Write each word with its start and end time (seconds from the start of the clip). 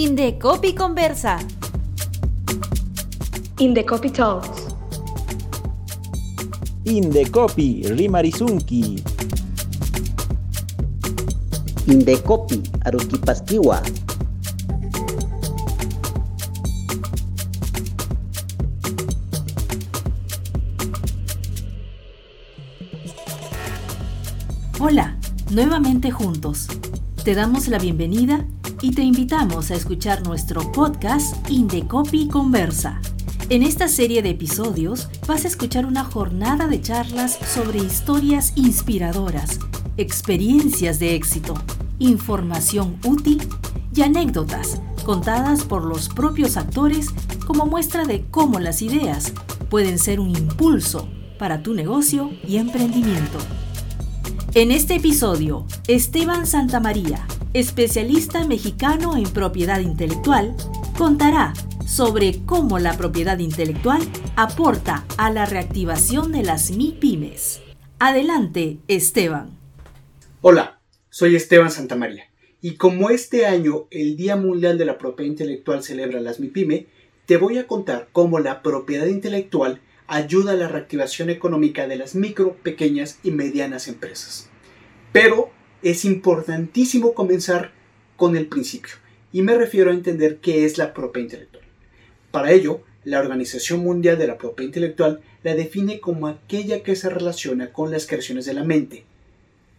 Indecopi 0.00 0.74
Conversa. 0.74 1.44
Indecopi 3.58 4.12
Talks. 4.12 4.66
Indecopi 6.84 7.82
Rimarizunki. 7.84 9.02
Indecopi 11.86 12.62
Aruquipastiwa. 12.84 13.82
Hola, 24.78 25.18
nuevamente 25.50 26.12
juntos. 26.12 26.68
Te 27.24 27.34
damos 27.34 27.66
la 27.66 27.80
bienvenida 27.80 28.46
y 28.80 28.92
te 28.92 29.02
invitamos 29.02 29.70
a 29.70 29.74
escuchar 29.74 30.26
nuestro 30.26 30.70
podcast 30.72 31.34
Indecopi 31.50 32.28
Conversa. 32.28 33.00
En 33.48 33.62
esta 33.62 33.88
serie 33.88 34.22
de 34.22 34.30
episodios 34.30 35.08
vas 35.26 35.44
a 35.44 35.48
escuchar 35.48 35.86
una 35.86 36.04
jornada 36.04 36.68
de 36.68 36.80
charlas 36.80 37.38
sobre 37.54 37.78
historias 37.78 38.52
inspiradoras, 38.56 39.58
experiencias 39.96 40.98
de 40.98 41.14
éxito, 41.14 41.54
información 41.98 42.98
útil 43.04 43.48
y 43.94 44.02
anécdotas 44.02 44.80
contadas 45.04 45.64
por 45.64 45.84
los 45.84 46.08
propios 46.08 46.56
actores 46.56 47.08
como 47.46 47.66
muestra 47.66 48.04
de 48.04 48.26
cómo 48.30 48.60
las 48.60 48.82
ideas 48.82 49.32
pueden 49.70 49.98
ser 49.98 50.20
un 50.20 50.30
impulso 50.30 51.08
para 51.38 51.62
tu 51.62 51.74
negocio 51.74 52.30
y 52.46 52.58
emprendimiento. 52.58 53.38
En 54.54 54.70
este 54.70 54.96
episodio, 54.96 55.66
Esteban 55.86 56.46
Santamaría, 56.46 57.26
especialista 57.54 58.46
mexicano 58.46 59.16
en 59.16 59.24
propiedad 59.24 59.80
intelectual, 59.80 60.54
contará 60.96 61.54
sobre 61.86 62.44
cómo 62.44 62.78
la 62.78 62.96
propiedad 62.96 63.38
intelectual 63.38 64.02
aporta 64.36 65.06
a 65.16 65.30
la 65.30 65.46
reactivación 65.46 66.32
de 66.32 66.42
las 66.42 66.70
MIPIMES. 66.70 67.60
Adelante, 67.98 68.78
Esteban. 68.88 69.58
Hola, 70.42 70.80
soy 71.08 71.34
Esteban 71.36 71.70
Santamaría 71.70 72.24
y 72.60 72.74
como 72.74 73.10
este 73.10 73.46
año 73.46 73.86
el 73.90 74.16
Día 74.16 74.36
Mundial 74.36 74.78
de 74.78 74.84
la 74.84 74.98
Propiedad 74.98 75.30
Intelectual 75.30 75.82
celebra 75.82 76.20
las 76.20 76.40
MIPIME, 76.40 76.86
te 77.26 77.36
voy 77.36 77.58
a 77.58 77.66
contar 77.66 78.08
cómo 78.12 78.40
la 78.40 78.62
propiedad 78.62 79.06
intelectual 79.06 79.80
ayuda 80.06 80.52
a 80.52 80.56
la 80.56 80.68
reactivación 80.68 81.30
económica 81.30 81.86
de 81.86 81.96
las 81.96 82.14
micro, 82.14 82.56
pequeñas 82.62 83.18
y 83.22 83.30
medianas 83.30 83.88
empresas. 83.88 84.50
Pero 85.12 85.50
es 85.82 86.04
importantísimo 86.04 87.14
comenzar 87.14 87.72
con 88.16 88.36
el 88.36 88.46
principio, 88.46 88.94
y 89.32 89.42
me 89.42 89.54
refiero 89.56 89.90
a 89.90 89.94
entender 89.94 90.38
qué 90.38 90.64
es 90.64 90.78
la 90.78 90.92
propiedad 90.92 91.26
intelectual. 91.26 91.64
Para 92.30 92.52
ello, 92.52 92.82
la 93.04 93.20
Organización 93.20 93.80
Mundial 93.80 94.18
de 94.18 94.26
la 94.26 94.38
Propiedad 94.38 94.68
Intelectual 94.68 95.20
la 95.42 95.54
define 95.54 96.00
como 96.00 96.26
aquella 96.26 96.82
que 96.82 96.96
se 96.96 97.08
relaciona 97.08 97.72
con 97.72 97.90
las 97.90 98.06
creaciones 98.06 98.44
de 98.44 98.54
la 98.54 98.64
mente, 98.64 99.04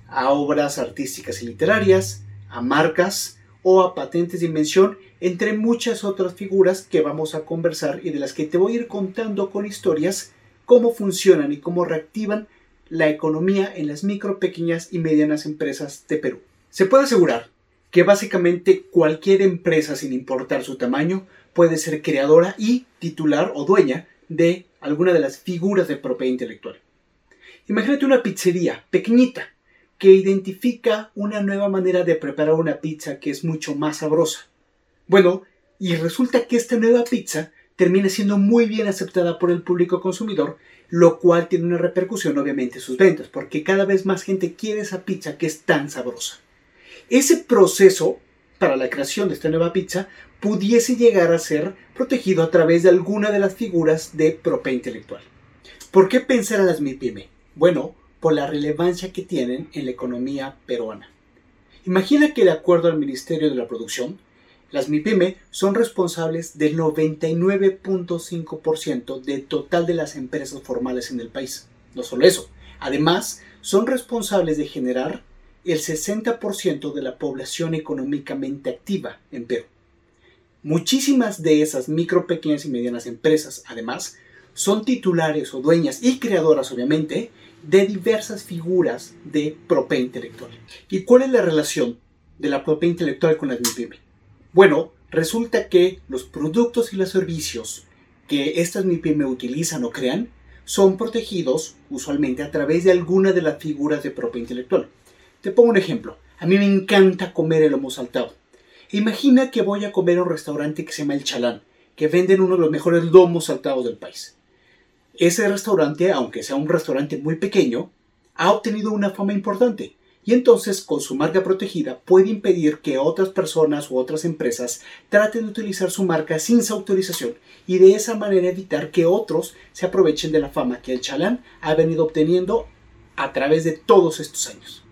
a 0.08 0.30
obras 0.31 0.80
artísticas 0.80 1.44
y 1.44 1.47
literarias, 1.47 2.23
a 2.50 2.61
marcas 2.61 3.38
o 3.61 3.81
a 3.81 3.94
patentes 3.94 4.39
de 4.39 4.47
invención 4.47 4.97
entre 5.22 5.53
muchas 5.53 6.03
otras 6.03 6.33
figuras 6.33 6.81
que 6.81 7.02
vamos 7.02 7.36
a 7.36 7.42
conversar 7.42 8.00
y 8.03 8.09
de 8.11 8.20
las 8.20 8.33
que 8.33 8.45
te 8.45 8.58
voy 8.58 8.73
a 8.73 8.75
ir 8.77 8.88
contando 8.88 9.52
con 9.52 9.66
historias 9.66 10.31
cómo 10.66 10.94
funcionan 10.94 11.52
y 11.52 11.58
cómo 11.58 11.83
reactivan 11.83 12.47
la 12.90 13.09
economía 13.09 13.72
en 13.76 13.88
las 13.88 14.04
micro, 14.04 14.40
pequeñas 14.40 14.90
y 14.92 15.00
medianas 15.00 15.45
empresas 15.45 16.06
de 16.08 16.18
Perú. 16.18 16.40
Se 16.70 16.86
puede 16.86 17.04
asegurar 17.04 17.50
que 17.92 18.04
básicamente 18.04 18.84
cualquier 18.92 19.42
empresa, 19.42 19.95
sin 19.95 20.14
importar 20.14 20.64
su 20.64 20.78
tamaño, 20.78 21.28
puede 21.54 21.78
ser 21.78 22.02
creadora 22.02 22.56
y 22.58 22.86
titular 23.00 23.52
o 23.56 23.66
dueña 23.66 24.08
de 24.28 24.66
alguna 24.80 25.14
de 25.14 25.20
las 25.20 25.40
figuras 25.40 25.88
de 25.88 25.98
propiedad 25.98 26.32
intelectual. 26.32 26.80
Imagínate 27.67 28.05
una 28.05 28.23
pizzería 28.23 28.86
pequeñita 28.89 29.49
que 29.98 30.11
identifica 30.11 31.11
una 31.16 31.42
nueva 31.42 31.67
manera 31.67 32.04
de 32.04 32.16
preparar 32.16 32.55
una 32.55 32.80
pizza 32.80 33.20
que 33.20 33.30
es 33.32 33.44
mucho 33.44 33.76
más 33.76 33.98
sabrosa. 33.98 34.48
Bueno, 35.08 35.44
y 35.78 35.95
resulta 35.95 36.48
que 36.48 36.55
esta 36.55 36.78
nueva 36.78 37.04
pizza 37.04 37.52
termina 37.80 38.10
siendo 38.10 38.38
muy 38.38 38.66
bien 38.66 38.90
aceptada 38.90 39.40
por 39.40 39.52
el 39.52 39.62
público 39.62 40.02
consumidor, 40.02 40.58
lo 40.90 41.17
cual 41.17 41.48
tiene 41.48 41.64
una 41.64 41.78
repercusión 41.78 42.38
obviamente 42.38 42.76
en 42.76 42.82
sus 42.82 42.98
ventas, 42.98 43.30
porque 43.30 43.64
cada 43.64 43.86
vez 43.86 44.06
más 44.06 44.23
gente 44.23 44.54
quiere 44.54 44.82
esa 44.82 45.06
pizza 45.06 45.38
que 45.38 45.45
es 45.45 45.62
tan 45.62 45.90
sabrosa. 45.90 46.40
Ese 47.10 47.38
proceso 47.38 48.20
para 48.58 48.76
la 48.76 48.90
creación 48.90 49.30
de 49.30 49.36
esta 49.36 49.48
nueva 49.48 49.72
pizza 49.72 50.10
pudiese 50.42 50.98
llegar 50.98 51.32
a 51.32 51.40
ser 51.40 51.73
protegido 51.95 52.44
a 52.44 52.52
través 52.52 52.84
de 52.84 52.90
alguna 52.90 53.32
de 53.32 53.40
las 53.40 53.56
figuras 53.56 54.17
de 54.17 54.32
propiedad 54.32 54.76
intelectual. 54.76 55.22
¿Por 55.90 56.10
qué 56.10 56.20
pensar 56.20 56.60
a 56.60 56.66
las 56.66 56.82
MIPYME? 56.82 57.30
Bueno, 57.56 57.96
por 58.20 58.34
la 58.34 58.48
relevancia 58.48 59.14
que 59.14 59.22
tienen 59.22 59.70
en 59.72 59.86
la 59.86 59.92
economía 59.92 60.58
peruana. 60.66 61.10
Imagina 61.86 62.34
que 62.34 62.44
de 62.44 62.52
acuerdo 62.52 62.90
al 62.90 63.00
Ministerio 63.00 63.50
de 63.50 63.56
la 63.56 63.70
Producción, 63.70 64.20
las 64.71 64.89
MIPYME 64.89 65.37
son 65.49 65.73
responsables 65.75 66.57
del 66.57 66.77
99.5% 66.77 69.21
del 69.21 69.45
total 69.45 69.85
de 69.85 69.93
las 69.95 70.15
empresas 70.15 70.61
formales 70.61 71.11
en 71.11 71.19
el 71.19 71.27
país. 71.30 71.67
No 71.95 72.03
solo 72.03 72.25
eso, 72.27 72.49
además 72.80 73.41
son 73.61 73.87
responsables 73.87 74.57
de 74.57 74.67
generar 74.67 75.23
el 75.65 75.80
60% 75.80 76.93
de 76.93 77.02
la 77.02 77.17
población 77.17 77.73
económicamente 77.73 78.69
activa 78.69 79.19
en 79.31 79.45
Perú. 79.45 79.65
Muchísimas 80.61 81.41
de 81.41 81.61
esas 81.61 81.89
micro, 81.89 82.27
pequeñas 82.27 82.65
y 82.65 82.69
medianas 82.69 83.07
empresas, 83.07 83.63
además, 83.67 84.17
son 84.53 84.86
titulares 84.86 85.53
o 85.53 85.61
dueñas 85.61 86.03
y 86.03 86.19
creadoras, 86.19 86.71
obviamente, 86.71 87.31
de 87.63 87.86
diversas 87.86 88.43
figuras 88.43 89.13
de 89.23 89.57
propiedad 89.67 90.03
intelectual. 90.03 90.51
¿Y 90.89 91.03
cuál 91.03 91.23
es 91.23 91.30
la 91.30 91.41
relación 91.41 91.97
de 92.37 92.49
la 92.49 92.63
propiedad 92.63 92.91
intelectual 92.91 93.37
con 93.37 93.49
las 93.49 93.59
MIPYME? 93.59 94.08
Bueno, 94.52 94.92
resulta 95.11 95.70
que 95.70 95.99
los 96.08 96.23
productos 96.23 96.92
y 96.92 96.95
los 96.95 97.10
servicios 97.10 97.83
que 98.27 98.61
estas 98.61 98.83
MIPYME 98.83 99.26
utilizan 99.26 99.83
o 99.83 99.92
crean 99.92 100.30
son 100.65 100.98
protegidos 100.98 101.76
usualmente 101.92 102.42
a 102.42 102.49
través 102.49 102.83
de 102.83 102.92
alguna 102.92 103.32
de 103.32 103.43
las 103.43 103.60
figuras 103.60 104.02
de 104.02 104.10
propiedad 104.10 104.45
intelectual. 104.45 104.89
Te 105.42 105.52
pongo 105.52 105.70
un 105.70 105.77
ejemplo. 105.77 106.17
A 106.39 106.48
mí 106.48 106.58
me 106.58 106.65
encanta 106.65 107.32
comer 107.32 107.61
el 107.61 107.73
lomo 107.73 107.92
saltado. 107.92 108.33
Imagina 108.92 109.52
que 109.52 109.61
voy 109.61 109.86
a 109.86 109.92
comer 109.92 110.17
a 110.17 110.23
un 110.23 110.30
restaurante 110.30 110.83
que 110.83 110.93
se 110.93 111.04
llama 111.04 111.14
El 111.14 111.23
Chalán, 111.23 111.61
que 111.95 112.08
venden 112.08 112.42
uno 112.42 112.55
de 112.55 112.61
los 112.61 112.71
mejores 112.71 113.04
lomos 113.04 113.45
saltados 113.45 113.86
del 113.86 113.98
país. 113.98 114.36
Ese 115.14 115.48
restaurante, 115.48 116.11
aunque 116.11 116.42
sea 116.42 116.55
un 116.55 116.67
restaurante 116.67 117.17
muy 117.17 117.36
pequeño, 117.36 117.92
ha 118.33 118.52
obtenido 118.52 118.92
una 118.92 119.11
fama 119.11 119.33
importante 119.33 119.95
y 120.30 120.34
entonces 120.34 120.84
con 120.84 121.02
su 121.02 121.16
marca 121.16 121.44
protegida 121.44 122.02
puede 122.02 122.30
impedir 122.30 122.82
que 122.82 123.00
otras 123.00 123.30
personas 123.30 123.90
u 123.90 123.98
otras 123.98 124.26
empresas 124.26 124.82
traten 125.10 125.45
de 125.45 125.50
utilizar 125.50 125.90
su 125.90 126.04
marca 126.04 126.38
sin 126.38 126.64
su 126.64 126.72
autorización 126.76 127.34
y 127.66 127.80
de 127.80 127.95
esa 127.95 128.13
manera 128.13 128.48
evitar 128.48 128.92
que 128.92 129.07
otros 129.07 129.56
se 129.72 129.88
aprovechen 129.88 130.31
de 130.31 130.38
la 130.38 130.50
fama 130.50 130.84
que 130.84 130.94
el 130.94 131.01
chalán 131.01 131.44
ha 131.62 131.74
venido 131.74 132.04
obteniendo 132.04 132.68
a 133.16 133.34
través 133.34 133.63
de 133.63 133.72
todos 133.72 134.19
estos 134.19 134.45
años. 134.50 134.84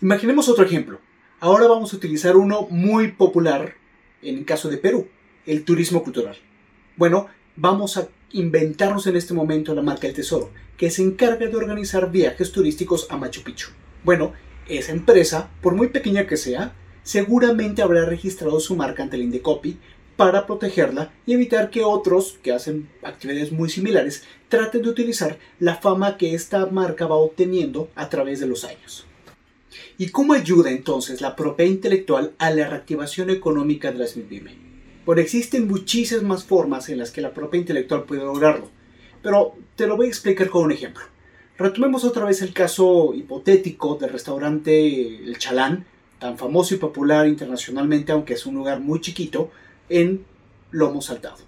Imaginemos 0.00 0.48
otro 0.48 0.64
ejemplo. 0.64 1.00
Ahora 1.38 1.68
vamos 1.68 1.92
a 1.92 1.96
utilizar 1.98 2.38
uno 2.38 2.66
muy 2.70 3.12
popular 3.12 3.74
en 4.22 4.38
el 4.38 4.46
caso 4.46 4.70
de 4.70 4.78
Perú, 4.78 5.06
el 5.44 5.66
turismo 5.66 6.02
cultural. 6.02 6.38
Bueno, 6.96 7.26
vamos 7.56 7.98
a 7.98 8.08
inventarnos 8.32 9.06
en 9.06 9.18
este 9.18 9.34
momento 9.34 9.74
la 9.74 9.82
marca 9.82 10.06
El 10.06 10.14
Tesoro, 10.14 10.50
que 10.78 10.90
se 10.90 11.02
encarga 11.02 11.46
de 11.46 11.56
organizar 11.56 12.10
viajes 12.10 12.52
turísticos 12.52 13.06
a 13.10 13.18
Machu 13.18 13.42
Picchu. 13.42 13.68
Bueno, 14.02 14.32
esa 14.68 14.92
empresa, 14.92 15.50
por 15.62 15.74
muy 15.74 15.88
pequeña 15.88 16.26
que 16.26 16.36
sea, 16.36 16.74
seguramente 17.02 17.82
habrá 17.82 18.04
registrado 18.04 18.60
su 18.60 18.76
marca 18.76 19.02
ante 19.02 19.16
el 19.16 19.22
Indecopi 19.22 19.78
para 20.16 20.46
protegerla 20.46 21.12
y 21.26 21.32
evitar 21.32 21.70
que 21.70 21.84
otros 21.84 22.38
que 22.42 22.52
hacen 22.52 22.88
actividades 23.02 23.52
muy 23.52 23.70
similares 23.70 24.24
traten 24.48 24.82
de 24.82 24.88
utilizar 24.88 25.38
la 25.60 25.76
fama 25.76 26.16
que 26.16 26.34
esta 26.34 26.66
marca 26.66 27.06
va 27.06 27.14
obteniendo 27.14 27.88
a 27.94 28.08
través 28.08 28.40
de 28.40 28.48
los 28.48 28.64
años. 28.64 29.06
¿Y 29.96 30.10
cómo 30.10 30.32
ayuda 30.32 30.70
entonces 30.70 31.20
la 31.20 31.36
propiedad 31.36 31.70
intelectual 31.70 32.32
a 32.38 32.50
la 32.50 32.68
reactivación 32.68 33.30
económica 33.30 33.92
de 33.92 33.98
las 33.98 34.16
MIPYME? 34.16 34.56
Bueno, 35.06 35.22
existen 35.22 35.68
muchísimas 35.68 36.24
más 36.24 36.44
formas 36.44 36.88
en 36.88 36.98
las 36.98 37.10
que 37.10 37.20
la 37.20 37.32
propiedad 37.32 37.62
intelectual 37.62 38.04
puede 38.04 38.24
lograrlo, 38.24 38.70
pero 39.22 39.54
te 39.76 39.86
lo 39.86 39.96
voy 39.96 40.06
a 40.06 40.10
explicar 40.10 40.50
con 40.50 40.64
un 40.64 40.72
ejemplo. 40.72 41.04
Retomemos 41.58 42.04
otra 42.04 42.24
vez 42.24 42.40
el 42.40 42.52
caso 42.52 43.12
hipotético 43.12 43.96
del 43.96 44.10
restaurante 44.10 45.24
El 45.24 45.38
Chalán, 45.38 45.86
tan 46.20 46.38
famoso 46.38 46.76
y 46.76 46.78
popular 46.78 47.26
internacionalmente, 47.26 48.12
aunque 48.12 48.34
es 48.34 48.46
un 48.46 48.54
lugar 48.54 48.78
muy 48.78 49.00
chiquito, 49.00 49.50
en 49.88 50.24
Lomo 50.70 51.02
Saltado. 51.02 51.38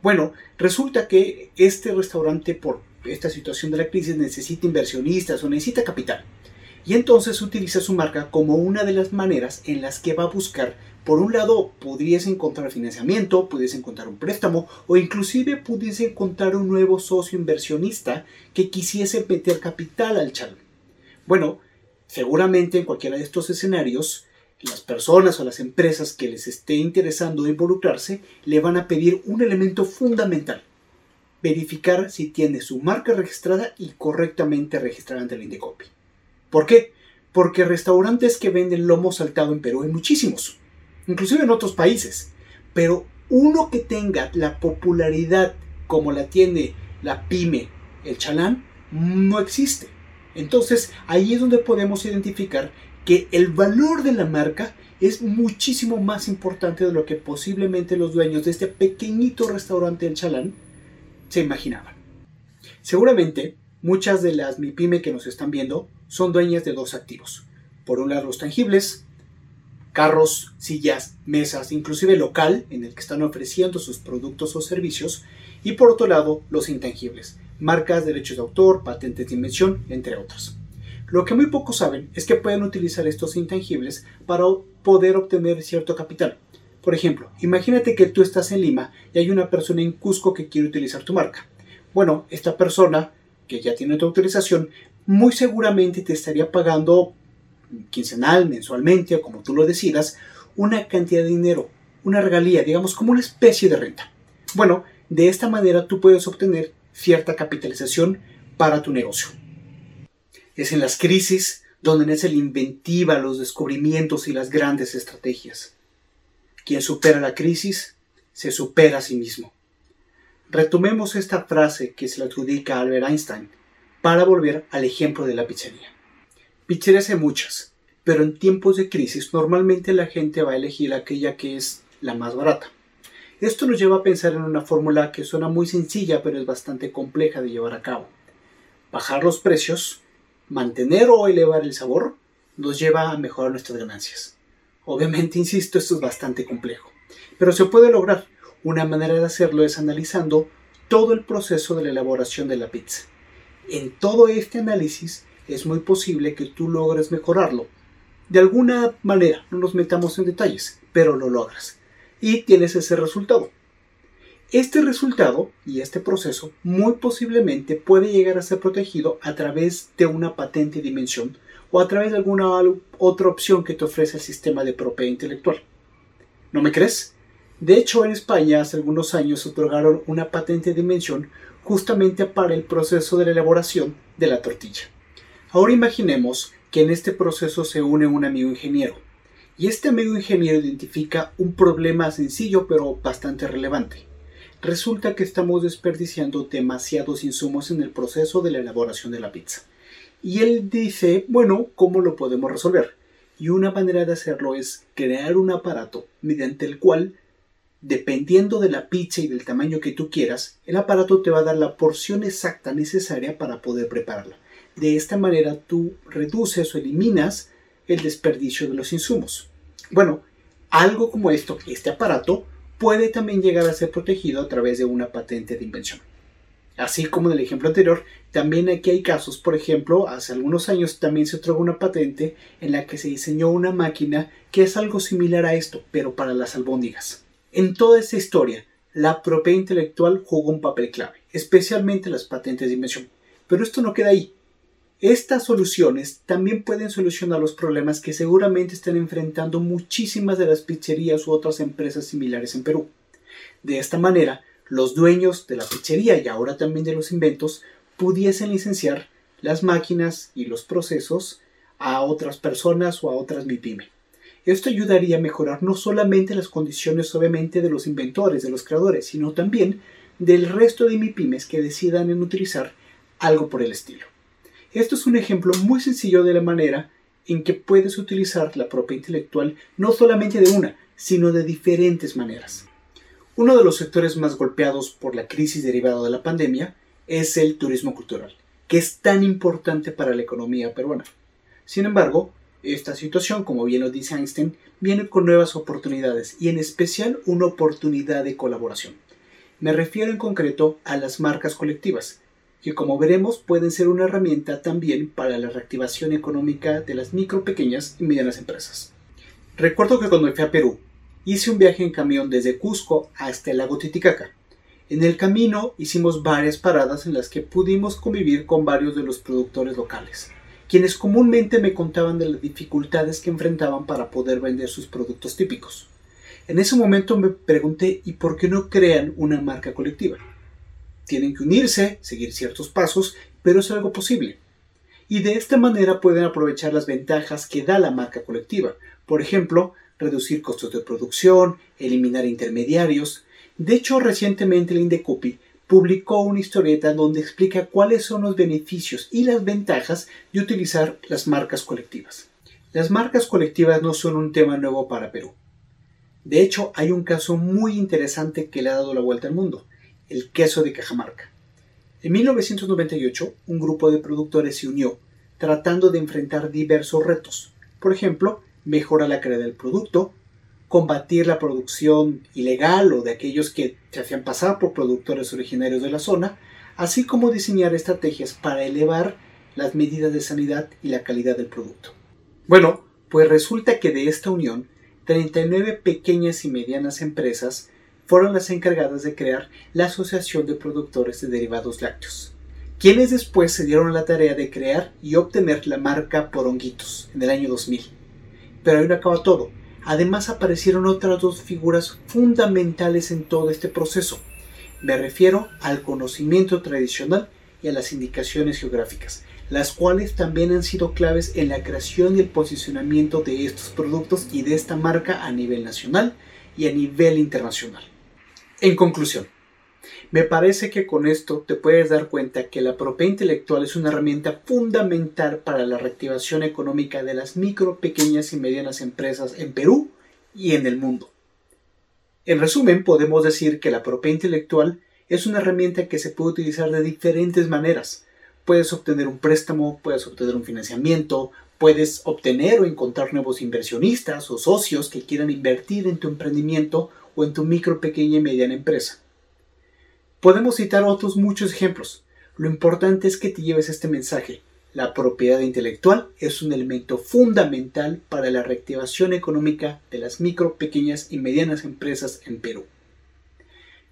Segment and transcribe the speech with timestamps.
[0.00, 5.84] Bueno, resulta que este restaurante, por esta situación de la crisis, necesita inversionistas o necesita
[5.84, 6.24] capital.
[6.86, 10.30] Y entonces utiliza su marca como una de las maneras en las que va a
[10.30, 10.74] buscar,
[11.04, 16.68] por un lado, pudiese encontrar financiamiento, pudiese encontrar un préstamo o inclusive pudiese encontrar un
[16.68, 20.56] nuevo socio inversionista que quisiese meter capital al chal.
[21.26, 21.58] Bueno,
[22.06, 24.26] seguramente en cualquiera de estos escenarios,
[24.60, 29.40] las personas o las empresas que les esté interesando involucrarse le van a pedir un
[29.40, 30.62] elemento fundamental.
[31.42, 35.86] Verificar si tiene su marca registrada y correctamente registrada ante el Indecopi.
[36.50, 36.92] ¿Por qué?
[37.32, 40.59] Porque restaurantes que venden lomo saltado en Perú hay muchísimos,
[41.06, 42.32] inclusive en otros países.
[42.72, 45.54] Pero uno que tenga la popularidad
[45.86, 47.68] como la tiene la pyme,
[48.04, 49.88] el chalán, no existe.
[50.34, 52.72] Entonces ahí es donde podemos identificar
[53.04, 58.12] que el valor de la marca es muchísimo más importante de lo que posiblemente los
[58.12, 60.52] dueños de este pequeñito restaurante del Chalán
[61.28, 61.94] se imaginaban.
[62.82, 67.44] Seguramente muchas de las MIPYME que nos están viendo son dueñas de dos activos.
[67.86, 69.06] Por un lado los tangibles,
[69.92, 75.24] carros, sillas, mesas, inclusive local en el que están ofreciendo sus productos o servicios,
[75.62, 80.56] y por otro lado los intangibles, marcas, derechos de autor, patentes de invención, entre otros.
[81.08, 84.44] Lo que muy pocos saben es que pueden utilizar estos intangibles para
[84.82, 86.38] poder obtener cierto capital.
[86.82, 90.48] Por ejemplo, imagínate que tú estás en Lima y hay una persona en Cusco que
[90.48, 91.46] quiere utilizar tu marca.
[91.92, 93.10] Bueno, esta persona
[93.48, 94.70] que ya tiene tu autorización
[95.04, 97.12] muy seguramente te estaría pagando
[97.90, 100.16] quincenal, mensualmente o como tú lo decidas,
[100.56, 101.70] una cantidad de dinero,
[102.04, 104.12] una regalía, digamos como una especie de renta.
[104.54, 108.20] Bueno, de esta manera tú puedes obtener cierta capitalización
[108.56, 109.28] para tu negocio.
[110.56, 115.74] Es en las crisis donde nace la inventiva, los descubrimientos y las grandes estrategias.
[116.64, 117.94] Quien supera la crisis
[118.32, 119.52] se supera a sí mismo.
[120.50, 123.48] Retomemos esta frase que se le adjudica a Albert Einstein
[124.02, 125.88] para volver al ejemplo de la pizzería.
[126.70, 127.72] Pizzerías hay muchas,
[128.04, 132.14] pero en tiempos de crisis normalmente la gente va a elegir aquella que es la
[132.14, 132.70] más barata.
[133.40, 136.92] Esto nos lleva a pensar en una fórmula que suena muy sencilla pero es bastante
[136.92, 138.06] compleja de llevar a cabo.
[138.92, 140.02] Bajar los precios
[140.48, 142.14] mantener o elevar el sabor
[142.56, 144.36] nos lleva a mejorar nuestras ganancias.
[144.84, 146.92] Obviamente, insisto, esto es bastante complejo,
[147.36, 148.28] pero se puede lograr.
[148.62, 150.48] Una manera de hacerlo es analizando
[150.86, 153.08] todo el proceso de la elaboración de la pizza.
[153.68, 157.66] En todo este análisis es muy posible que tú logres mejorarlo.
[158.28, 161.78] De alguna manera, no nos metamos en detalles, pero lo logras.
[162.20, 163.50] Y tienes ese resultado.
[164.52, 170.06] Este resultado y este proceso muy posiblemente puede llegar a ser protegido a través de
[170.06, 171.38] una patente de dimensión
[171.70, 172.48] o a través de alguna
[172.98, 175.62] otra opción que te ofrece el sistema de propiedad intelectual.
[176.50, 177.14] ¿No me crees?
[177.60, 181.30] De hecho, en España hace algunos años otorgaron una patente de dimensión
[181.62, 184.82] justamente para el proceso de la elaboración de la tortilla.
[185.52, 188.94] Ahora imaginemos que en este proceso se une un amigo ingeniero
[189.58, 194.10] y este amigo ingeniero identifica un problema sencillo pero bastante relevante
[194.62, 199.62] resulta que estamos desperdiciando demasiados insumos en el proceso de la elaboración de la pizza.
[200.22, 202.94] Y él dice, bueno, ¿cómo lo podemos resolver?
[203.38, 207.14] Y una manera de hacerlo es crear un aparato mediante el cual,
[207.80, 211.44] dependiendo de la pizza y del tamaño que tú quieras, el aparato te va a
[211.44, 214.36] dar la porción exacta necesaria para poder prepararla.
[214.76, 217.50] De esta manera tú reduces o eliminas
[217.86, 219.48] el desperdicio de los insumos.
[219.90, 220.22] Bueno,
[220.70, 222.46] algo como esto, este aparato,
[222.78, 226.00] puede también llegar a ser protegido a través de una patente de invención.
[226.76, 230.98] Así como en el ejemplo anterior, también aquí hay casos, por ejemplo, hace algunos años
[230.98, 234.98] también se otorgó una patente en la que se diseñó una máquina que es algo
[234.98, 237.24] similar a esto, pero para las albóndigas.
[237.52, 242.74] En toda esta historia, la propiedad intelectual jugó un papel clave, especialmente las patentes de
[242.74, 243.08] invención.
[243.46, 244.32] Pero esto no queda ahí.
[245.00, 251.26] Estas soluciones también pueden solucionar los problemas que seguramente están enfrentando muchísimas de las pizzerías
[251.26, 252.86] u otras empresas similares en Perú.
[253.62, 257.62] De esta manera, los dueños de la pizzería y ahora también de los inventos
[257.96, 259.08] pudiesen licenciar
[259.40, 261.40] las máquinas y los procesos
[261.78, 263.88] a otras personas o a otras MIPYME.
[264.44, 269.06] Esto ayudaría a mejorar no solamente las condiciones obviamente de los inventores, de los creadores,
[269.06, 269.80] sino también
[270.18, 272.74] del resto de MIPYMES que decidan en utilizar
[273.18, 274.04] algo por el estilo.
[274.72, 276.90] Esto es un ejemplo muy sencillo de la manera
[277.26, 282.66] en que puedes utilizar la propiedad intelectual no solamente de una, sino de diferentes maneras.
[283.34, 286.76] Uno de los sectores más golpeados por la crisis derivada de la pandemia
[287.08, 288.36] es el turismo cultural,
[288.68, 291.04] que es tan importante para la economía peruana.
[291.64, 292.30] Sin embargo,
[292.62, 297.46] esta situación, como bien lo dice Einstein, viene con nuevas oportunidades y en especial una
[297.46, 298.94] oportunidad de colaboración.
[299.58, 302.20] Me refiero en concreto a las marcas colectivas,
[302.62, 307.44] que como veremos pueden ser una herramienta también para la reactivación económica de las micro,
[307.44, 308.92] pequeñas y medianas empresas.
[309.56, 310.78] Recuerdo que cuando fui a Perú,
[311.24, 314.30] hice un viaje en camión desde Cusco hasta el lago Titicaca.
[314.90, 319.18] En el camino hicimos varias paradas en las que pudimos convivir con varios de los
[319.18, 320.30] productores locales,
[320.68, 325.86] quienes comúnmente me contaban de las dificultades que enfrentaban para poder vender sus productos típicos.
[326.48, 330.18] En ese momento me pregunté ¿y por qué no crean una marca colectiva?
[331.10, 334.38] Tienen que unirse, seguir ciertos pasos, pero es algo posible.
[335.08, 338.76] Y de esta manera pueden aprovechar las ventajas que da la marca colectiva.
[339.06, 343.24] Por ejemplo, reducir costos de producción, eliminar intermediarios.
[343.58, 349.24] De hecho, recientemente el Indecopi publicó una historieta donde explica cuáles son los beneficios y
[349.24, 352.28] las ventajas de utilizar las marcas colectivas.
[352.72, 355.32] Las marcas colectivas no son un tema nuevo para Perú.
[356.22, 359.66] De hecho, hay un caso muy interesante que le ha dado la vuelta al mundo
[360.10, 361.30] el queso de Cajamarca.
[362.02, 364.98] En 1998, un grupo de productores se unió,
[365.38, 367.52] tratando de enfrentar diversos retos.
[367.78, 370.12] Por ejemplo, mejorar la calidad del producto,
[370.68, 375.90] combatir la producción ilegal o de aquellos que se hacían pasar por productores originarios de
[375.90, 376.38] la zona,
[376.76, 379.16] así como diseñar estrategias para elevar
[379.56, 381.92] las medidas de sanidad y la calidad del producto.
[382.46, 384.68] Bueno, pues resulta que de esta unión,
[385.06, 387.68] 39 pequeñas y medianas empresas
[388.10, 392.34] fueron las encargadas de crear la Asociación de Productores de Derivados Lácteos,
[392.76, 397.30] quienes después se dieron la tarea de crear y obtener la marca Poronguitos en el
[397.30, 397.88] año 2000.
[398.64, 399.52] Pero ahí no acaba todo.
[399.84, 404.18] Además aparecieron otras dos figuras fundamentales en todo este proceso.
[404.82, 407.28] Me refiero al conocimiento tradicional
[407.62, 412.20] y a las indicaciones geográficas, las cuales también han sido claves en la creación y
[412.22, 416.16] el posicionamiento de estos productos y de esta marca a nivel nacional
[416.56, 417.89] y a nivel internacional.
[418.62, 419.26] En conclusión,
[420.10, 423.88] me parece que con esto te puedes dar cuenta que la propiedad intelectual es una
[423.88, 429.88] herramienta fundamental para la reactivación económica de las micro, pequeñas y medianas empresas en Perú
[430.34, 431.10] y en el mundo.
[432.26, 436.70] En resumen, podemos decir que la propiedad intelectual es una herramienta que se puede utilizar
[436.70, 438.04] de diferentes maneras.
[438.44, 444.36] Puedes obtener un préstamo, puedes obtener un financiamiento, puedes obtener o encontrar nuevos inversionistas o
[444.36, 446.90] socios que quieran invertir en tu emprendimiento
[447.20, 448.98] o en tu micro, pequeña y mediana empresa.
[450.20, 452.02] Podemos citar otros muchos ejemplos.
[452.38, 454.40] Lo importante es que te lleves este mensaje.
[454.72, 461.08] La propiedad intelectual es un elemento fundamental para la reactivación económica de las micro, pequeñas
[461.10, 462.64] y medianas empresas en Perú.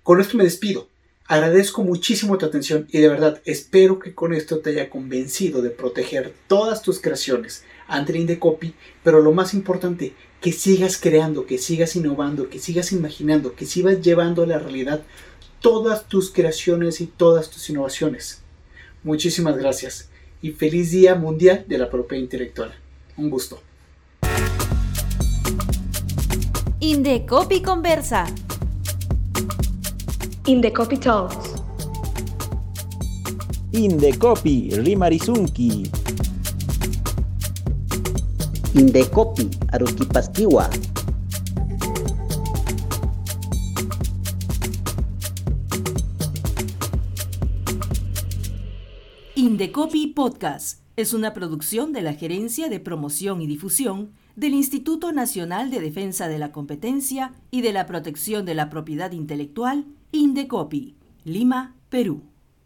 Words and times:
Con 0.03 0.23
esto 0.23 0.39
me 0.39 0.45
despido. 0.45 0.89
Agradezco 1.27 1.85
muchísimo 1.85 2.39
tu 2.39 2.47
atención 2.47 2.89
y 2.91 3.01
de 3.01 3.09
verdad 3.09 3.43
espero 3.45 3.99
que 3.99 4.15
con 4.15 4.33
esto 4.33 4.61
te 4.61 4.71
haya 4.71 4.89
convencido 4.89 5.61
de 5.61 5.69
proteger 5.69 6.33
todas 6.47 6.81
tus 6.81 6.99
creaciones 6.99 7.65
ante 7.89 8.17
Indecopy, 8.17 8.73
pero 9.05 9.21
lo 9.21 9.33
más 9.33 9.53
importante, 9.53 10.15
que 10.41 10.53
sigas 10.53 10.99
creando, 10.99 11.47
que 11.47 11.59
sigas 11.59 11.97
innovando, 11.97 12.49
que 12.49 12.59
sigas 12.59 12.93
imaginando, 12.93 13.55
que 13.55 13.67
sigas 13.67 14.01
llevando 14.03 14.43
a 14.43 14.47
la 14.47 14.59
realidad 14.59 15.03
todas 15.61 16.09
tus 16.09 16.31
creaciones 16.31 17.01
y 17.01 17.07
todas 17.07 17.51
tus 17.51 17.69
innovaciones. 17.71 18.43
Muchísimas 19.03 19.57
gracias 19.57 20.09
y 20.41 20.53
feliz 20.53 20.93
Día 20.93 21.15
Mundial 21.15 21.65
de 21.67 21.79
la 21.79 21.91
Propiedad 21.91 22.23
Intelectual. 22.23 22.75
Un 23.17 23.31
gusto. 23.31 23.61
Indecopy 26.81 27.61
Conversa. 27.61 28.27
Indecopy 30.47 30.97
Talks. 30.99 31.55
Indecopy 33.73 34.71
Rimarizunki. 34.71 35.91
Indecopi 38.75 39.49
Aruquipastiwa. 39.73 40.69
Indecopi 49.35 50.09
Podcast 50.09 50.83
es 50.97 51.15
una 51.15 51.33
producción 51.33 51.95
de 51.95 52.03
la 52.03 52.13
Gerencia 52.13 52.69
de 52.69 52.79
Promoción 52.79 53.41
y 53.41 53.47
Difusión 53.47 54.11
del 54.37 54.53
Instituto 54.53 55.13
Nacional 55.13 55.71
de 55.71 55.81
Defensa 55.81 56.29
de 56.29 56.39
la 56.39 56.53
Competencia 56.53 57.33
y 57.51 57.63
de 57.63 57.73
la 57.73 57.87
Protección 57.87 58.45
de 58.45 58.55
la 58.55 58.69
Propiedad 58.69 59.13
Intelectual, 59.13 59.87
Indecopi, 60.13 60.95
Lima, 61.25 61.75
Perú. 61.89 62.23